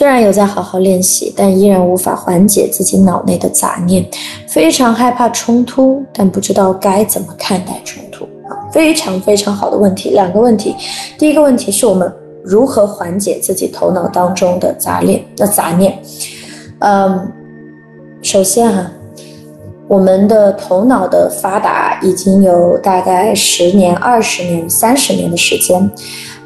[0.00, 4.02] 虽然有在好好练习，但依然无法缓解自己脑内的杂念，
[4.48, 8.56] 非常害怕冲突，但不知道该怎么看待冲突啊！
[8.72, 10.74] 非常非常好的问题，两个问题。
[11.18, 12.10] 第一个问题是我们
[12.42, 15.22] 如何缓解自己头脑当中的杂念？
[15.36, 15.98] 那杂念，
[16.78, 17.30] 嗯，
[18.22, 18.90] 首先哈，
[19.90, 25.90] 我们的头脑的发达已经有大概十年、二十年、三十年的时间。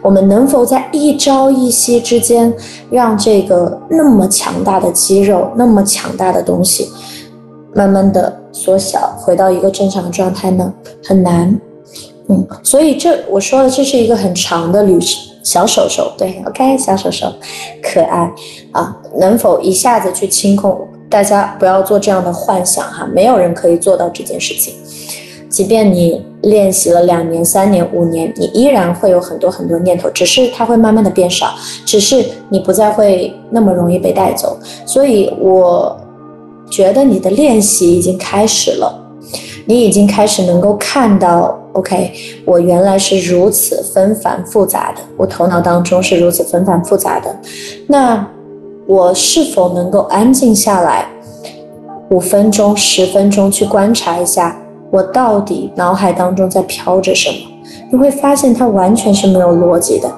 [0.00, 2.50] 我们能否在一朝一夕之间，
[2.90, 6.88] 让这个那么强大的肌肉、那么强大的东西，
[7.74, 10.72] 慢慢的缩小，回到一个正常的状态呢？
[11.04, 11.60] 很难。
[12.28, 14.98] 嗯，所以这我说的，这是一个很长的旅
[15.42, 17.30] 小手手，对，OK，小手手，
[17.82, 18.32] 可爱
[18.72, 18.96] 啊！
[19.18, 20.88] 能否一下子去清空？
[21.14, 24.74] 大家不要做这样的幻想哈，没有人可以做到这件事情。
[25.48, 31.54] 即便你练习了两年、三年、五年，你依然会有很多很多念头，只是它会慢慢的变少，
[31.86, 34.58] 只是你不再会那么容易被带走。
[34.84, 35.96] 所以我
[36.68, 38.92] 觉得你的练习已经开始了，
[39.66, 42.12] 你已经开始能够看到，OK，
[42.44, 47.32] 我原来是如此纷繁复杂的，我头脑当中是如此纷繁复杂的。
[47.86, 48.28] 那
[48.86, 51.06] 我是否能够安静下来，
[52.10, 54.54] 五分钟、十分钟去观察一下？
[54.90, 57.36] 我到底脑海当中在飘着什么？
[57.90, 60.12] 你会发现它完全是没有逻辑的，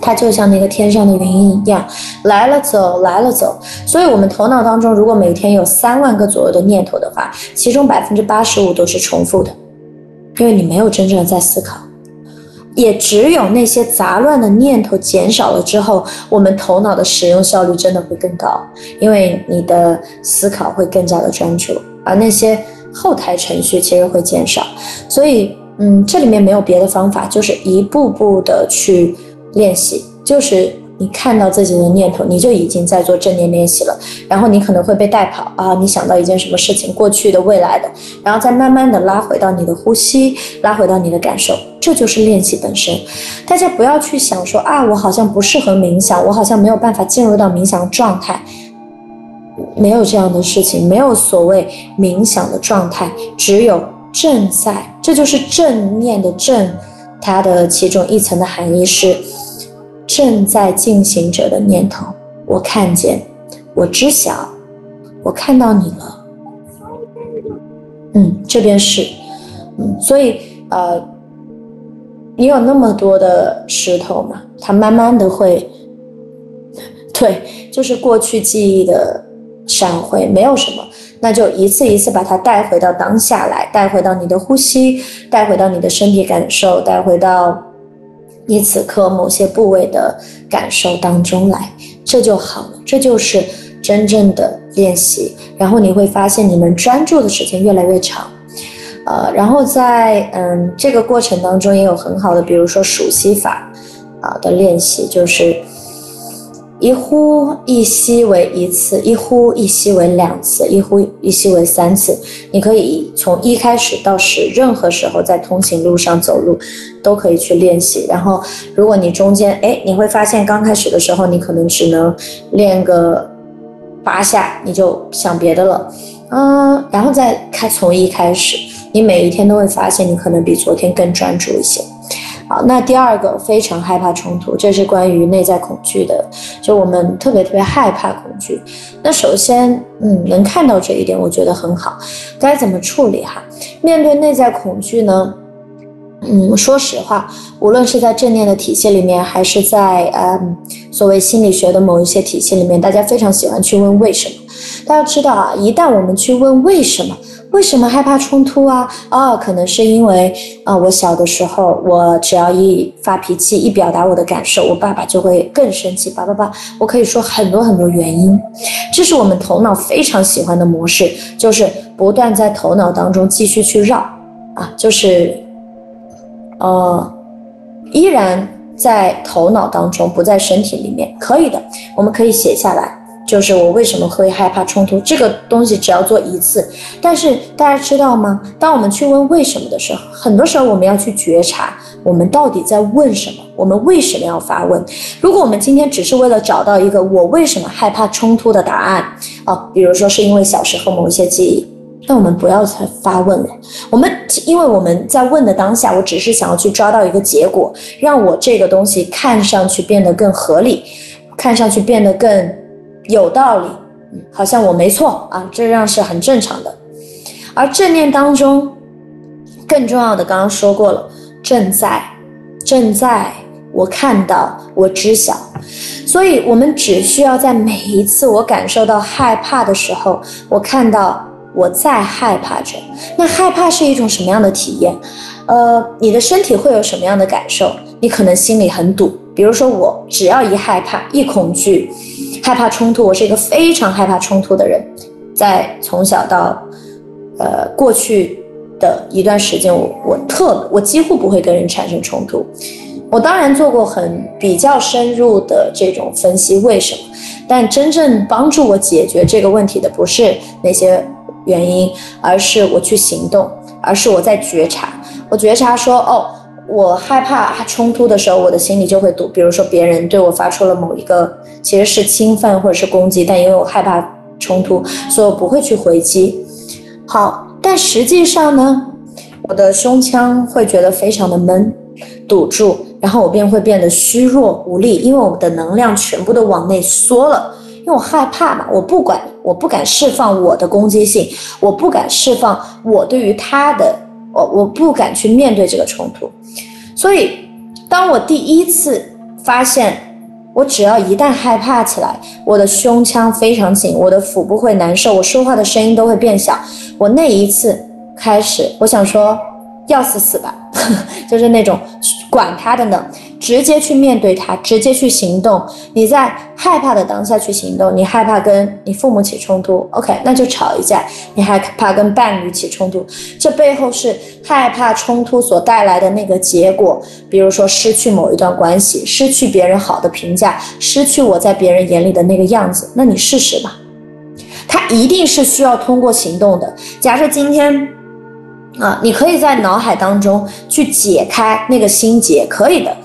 [0.00, 1.84] 它就像那个天上的云一样，
[2.24, 3.58] 来了走，来了走。
[3.84, 9.50] 所以，我们头脑当中如果每天有三万个左右的念头的话，其中百分之八十五都是重复的，
[10.38, 11.76] 因为你没有真正的在思考。
[12.76, 18.64] 也只有那些杂乱的念头减少了之后，我们头脑的使用效率真的会更高，
[19.00, 21.72] 因为你的思考会更加的专注，
[22.04, 22.56] 而那些。
[22.98, 24.62] 后台程序其实会减少，
[25.06, 29.14] 所以，嗯，这里面没有别的方法，就是一步步的去
[29.52, 30.02] 练习。
[30.24, 33.94] 就是你看到自己的念头，你就已经在做正念练习了。
[34.26, 37.90] 然后你可能会被带跑啊，你想到一件什么事情，过去的、未来的，
[38.24, 41.54] 然后再慢慢的拉回到你的呼吸，拉回到你的感受，
[41.86, 42.92] 这就是练习本身。
[43.46, 48.42] 大家不要去想说啊，我好像不适合冥想，我好像没有办法进入到冥想状态。
[49.76, 53.08] 没有这样的事情，没有所谓冥想的状态，
[53.38, 53.80] 只有
[54.12, 56.68] 正在，这就是正念的正，
[57.20, 59.16] 它的其中一层的含义是
[60.08, 62.04] 正在进行着的念头。
[62.46, 63.22] 我看见，
[63.74, 64.48] 我知晓，
[65.22, 66.26] 我看到你了。
[68.14, 69.06] 嗯，这边是，
[69.78, 71.00] 嗯，所以呃，
[72.36, 75.68] 你有那么多的石头嘛，它慢慢的会，
[77.12, 77.42] 对，
[77.72, 79.22] 就是过去记忆的。
[79.68, 80.84] 闪回没有什么，
[81.18, 87.60] 那就一次一次把它带回到当下来，带回到你的呼吸，带回到你的身体感受，带回到
[88.46, 90.16] 你此刻某些部位的
[90.48, 91.68] 感受当中来，
[92.04, 92.80] 这就好了。
[92.86, 93.42] 这就是
[93.82, 98.30] 真正的练习，然后你会发现你们专注的时间越来越长，
[99.06, 103.72] 呃，然后在嗯这个过程当中也有很好的，比如说数息法
[104.20, 105.56] 啊的练习，就是。
[106.78, 112.14] 一呼一吸为一次，一呼一吸为两次，一呼一吸为三次。
[112.52, 116.58] 你可以从一开始到十，任何时候在通行路上走路，
[117.02, 118.04] 都可以去练习。
[118.06, 118.42] 然后，
[118.74, 122.14] 如果你中间哎，你会发现刚开始的时候，你可能只能
[122.52, 123.26] 练个
[124.04, 125.90] 八下，你就想别的了，
[126.28, 128.58] 嗯，然后再开从一开始，
[128.96, 131.82] 你每一天都会发现你可能比昨天更专注一些。
[132.48, 136.24] 好，那第二个非常害怕冲突，这是关于内在恐惧的，
[136.62, 138.58] 就我们特别特别害怕恐惧。
[139.02, 141.98] 那首先，嗯，能看到这一点，我觉得很好。
[142.38, 143.42] 该怎么处理哈？
[143.82, 145.34] 面对内在恐惧呢？
[146.22, 147.30] 嗯，说实话，
[147.60, 150.56] 无论是在正念的体系里面，还是在嗯
[150.90, 154.34] 所谓心理学的某一些体系里面，大家非常喜欢去问为什么。
[154.86, 157.14] 大家知道啊，一旦我们去问为什么。
[157.52, 158.88] 为什么害怕冲突啊？
[159.10, 160.34] 哦，可能是因为
[160.64, 166.52] 啊，我小的时候，我只要一发脾气，一表达我的感受，我爸爸就会更生气，叭叭叭。
[166.78, 168.38] 我可以说很多很多原因，
[168.92, 171.66] 这是我们头脑非常喜欢的模式，就是
[171.96, 173.98] 不断在头脑当中继续去绕
[174.54, 175.38] 啊，就是
[176.58, 177.14] 呃，
[177.92, 178.46] 依然
[178.76, 181.16] 在头脑当中，不在身体里面。
[181.18, 181.62] 可以的，
[181.96, 183.05] 我们可以写下来。
[183.26, 186.66] 就是我为什么会害怕冲突这个东西，只要做一次。
[187.02, 188.40] 但是大家知道吗？
[188.58, 193.42] 当我们去问为什么的时候，很多时候我们要去觉察，我们到底在问什么？
[193.56, 194.82] 我们为什么要发问？
[195.20, 199.04] 如果我们今天只是为了找到一个我为什么害怕冲突的答案，
[199.44, 201.66] 啊，比如说是因为小时候某一些记忆，
[202.06, 203.46] 那我们不要再发问了。
[203.90, 204.08] 我们
[204.44, 210.84] 因为我们在问的当下，我只是想要去抓到一个结果，让我这个东西看上去变得更合理。
[211.38, 212.50] 看上去变得更
[213.08, 213.68] 有道理，
[214.32, 216.74] 好像我没错啊，这样是很正常的。
[217.54, 218.70] 而正念当中
[219.66, 221.08] 更重要的，刚刚说过了，
[221.42, 222.02] 正在，
[222.64, 223.32] 正在，
[223.72, 225.34] 我看到，我知晓。
[226.06, 232.76] 所以，我们只需要在每一次我感受到害怕的时候，我看到我在害怕着。
[233.16, 234.94] 那害怕是一种什么样的体验？
[235.46, 237.72] 呃，你的身体会有什么样的感受？
[238.00, 239.18] 你可能心里很堵。
[239.34, 241.90] 比如说，我只要一害怕、一恐惧、
[242.46, 244.80] 害怕冲突，我是一个非常害怕冲突的人。
[245.34, 246.56] 在从小到，
[247.40, 248.38] 呃，过去
[248.78, 252.46] 的一段时间，我我特我几乎不会跟人产生冲突。
[253.10, 257.00] 我当然做过很比较深入的这种分析，为什么？
[257.48, 260.32] 但真正帮助我解决这个问题的不是
[260.62, 261.04] 那些
[261.46, 261.90] 原因，
[262.20, 263.50] 而是我去行动，
[263.82, 264.92] 而是我在觉察。
[265.28, 266.30] 我觉察说，哦，
[266.68, 269.28] 我害怕冲突的时候，我的心里就会堵。
[269.28, 274.06] 比如说别人对我发出了某一个其实是侵犯或者是攻击，但因为我害怕
[274.38, 276.44] 冲突，所以我不会去回击。
[277.06, 278.86] 好，但实际上呢，
[279.42, 281.72] 我的胸腔会觉得非常的闷，
[282.28, 282.76] 堵住。
[282.98, 291.28] 然后我便会变得虚弱无力，因为我们的能量全部都往内缩了，因为我害怕嘛，我不管，我不敢释放我的攻击性，
[291.60, 293.94] 我不敢释放我对于他的，
[294.36, 296.30] 我我不敢去面对这个冲突。
[296.94, 297.48] 所以，
[297.88, 299.02] 当我第一次
[299.42, 299.96] 发现，
[300.52, 306.58] 我只要一旦害怕起来，我的胸腔非常紧，我的腹部会难受，我说话的声音都会变小。
[306.98, 307.82] 我那一次
[308.16, 309.38] 开始，我想说。
[309.88, 310.52] 要死死吧，
[311.30, 311.78] 就是那种
[312.36, 313.02] 管他的呢，
[313.40, 315.64] 直接去面对他，直接去行动。
[315.94, 321.02] 你在害怕的当下去行动，你害怕跟你父母起冲突，OK，那就吵一架。
[321.34, 323.06] 你害怕跟伴侣起冲突，
[323.40, 327.00] 这背后是害怕冲突所带来的那个结果，
[327.30, 332.92] 比如说失去某一段关系，失去别人好的评价，失去我在别人眼里的那个样子。
[332.94, 333.78] 那你试试吧，
[334.68, 336.76] 他一定是需要通过行动的。
[337.00, 337.95] 假设今天。
[338.78, 342.96] 啊，你可以在脑海当中去解开那个心结，可以的。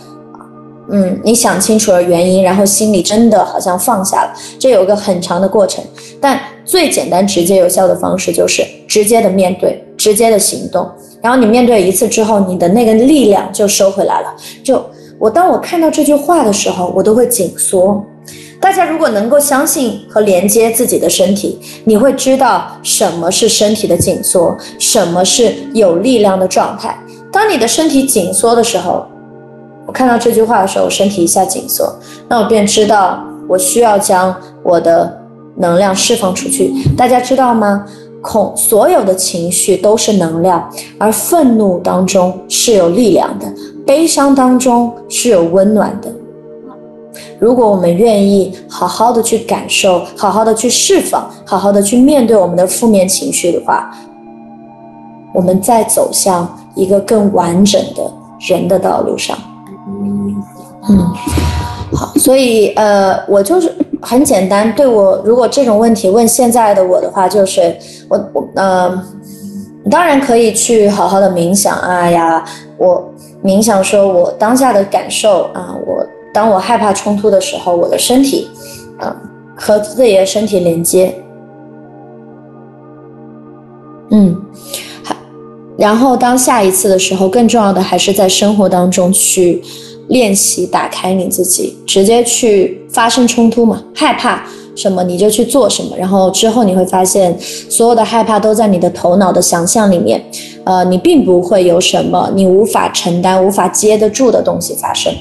[0.94, 5.82] 嗯，你想清楚了原因，然后心里真的好像放下了，这有个很长的过程。
[6.20, 10.86] 但最简单、直接、有效的方式就是直接的面对，直接的行动。
[11.22, 14.36] 然后你面对一次之后，你的那个力量就收回来了。
[14.62, 14.84] 就
[15.18, 18.04] 我当我看到这句话的时候，我都会紧缩。
[18.62, 26.96] 大家如果能够相信和连接自己的身体，你会知道什么是身体的紧缩，什么是有力量的状态。
[27.32, 29.06] 当你的身体紧缩的时候，
[29.88, 31.92] 我看到这句话的时候，我身体一下紧缩，
[32.30, 35.20] 那我便知道我需要将我的
[35.58, 36.72] 能量释放出去。
[36.96, 37.84] 大家知道吗？
[38.22, 43.52] 恐所有的情绪都是能量，而愤怒当中是有力量的，
[43.84, 46.12] 悲伤当中是有温暖的。
[47.42, 53.90] 如果我们愿意好好的去感受，好好的去释放，好好的去面对我们的负面情绪的话，
[55.34, 58.04] 我们再走向一个更完整的
[58.48, 59.36] 人的道路上。
[60.88, 61.12] 嗯，
[61.92, 63.74] 好，所以呃，我就是
[64.04, 67.76] 很简单，对我如果这种问题问现在的我的话，就是
[68.08, 69.04] 我我呃，
[69.90, 72.46] 当然可以去好好的冥想啊呀，
[72.78, 73.04] 我
[73.44, 76.06] 冥想说我当下的感受啊，我。
[76.34, 78.48] 当我害怕冲突的时候，我的身体，
[79.02, 79.16] 嗯，
[79.56, 81.14] 和自己的身体连接，
[84.12, 84.36] 嗯，
[85.04, 85.16] 好。
[85.78, 89.62] 然后当下一次的时候，更重要的还是在生活当中去
[90.08, 100.24] 练习打开你自己，直接去发生冲突嘛，害怕什么你就去做什么，然后之后你会发现，所有的害怕都在你的头脑的想象里面，
[100.64, 105.14] 呃，你并不会有什么你无法承担、无法接得住的东西发生。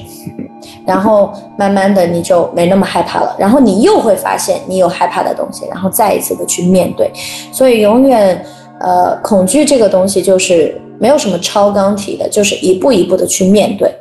[0.85, 7.11] 然后慢慢的你就没那么害怕了，然后你又会发现你有害怕的东西，然后再一次的去面对。
[7.51, 8.43] 所以永远，
[8.79, 13.93] 呃，恐惧这个东西就是没有什么超纲题的，就是一步一步的去面对。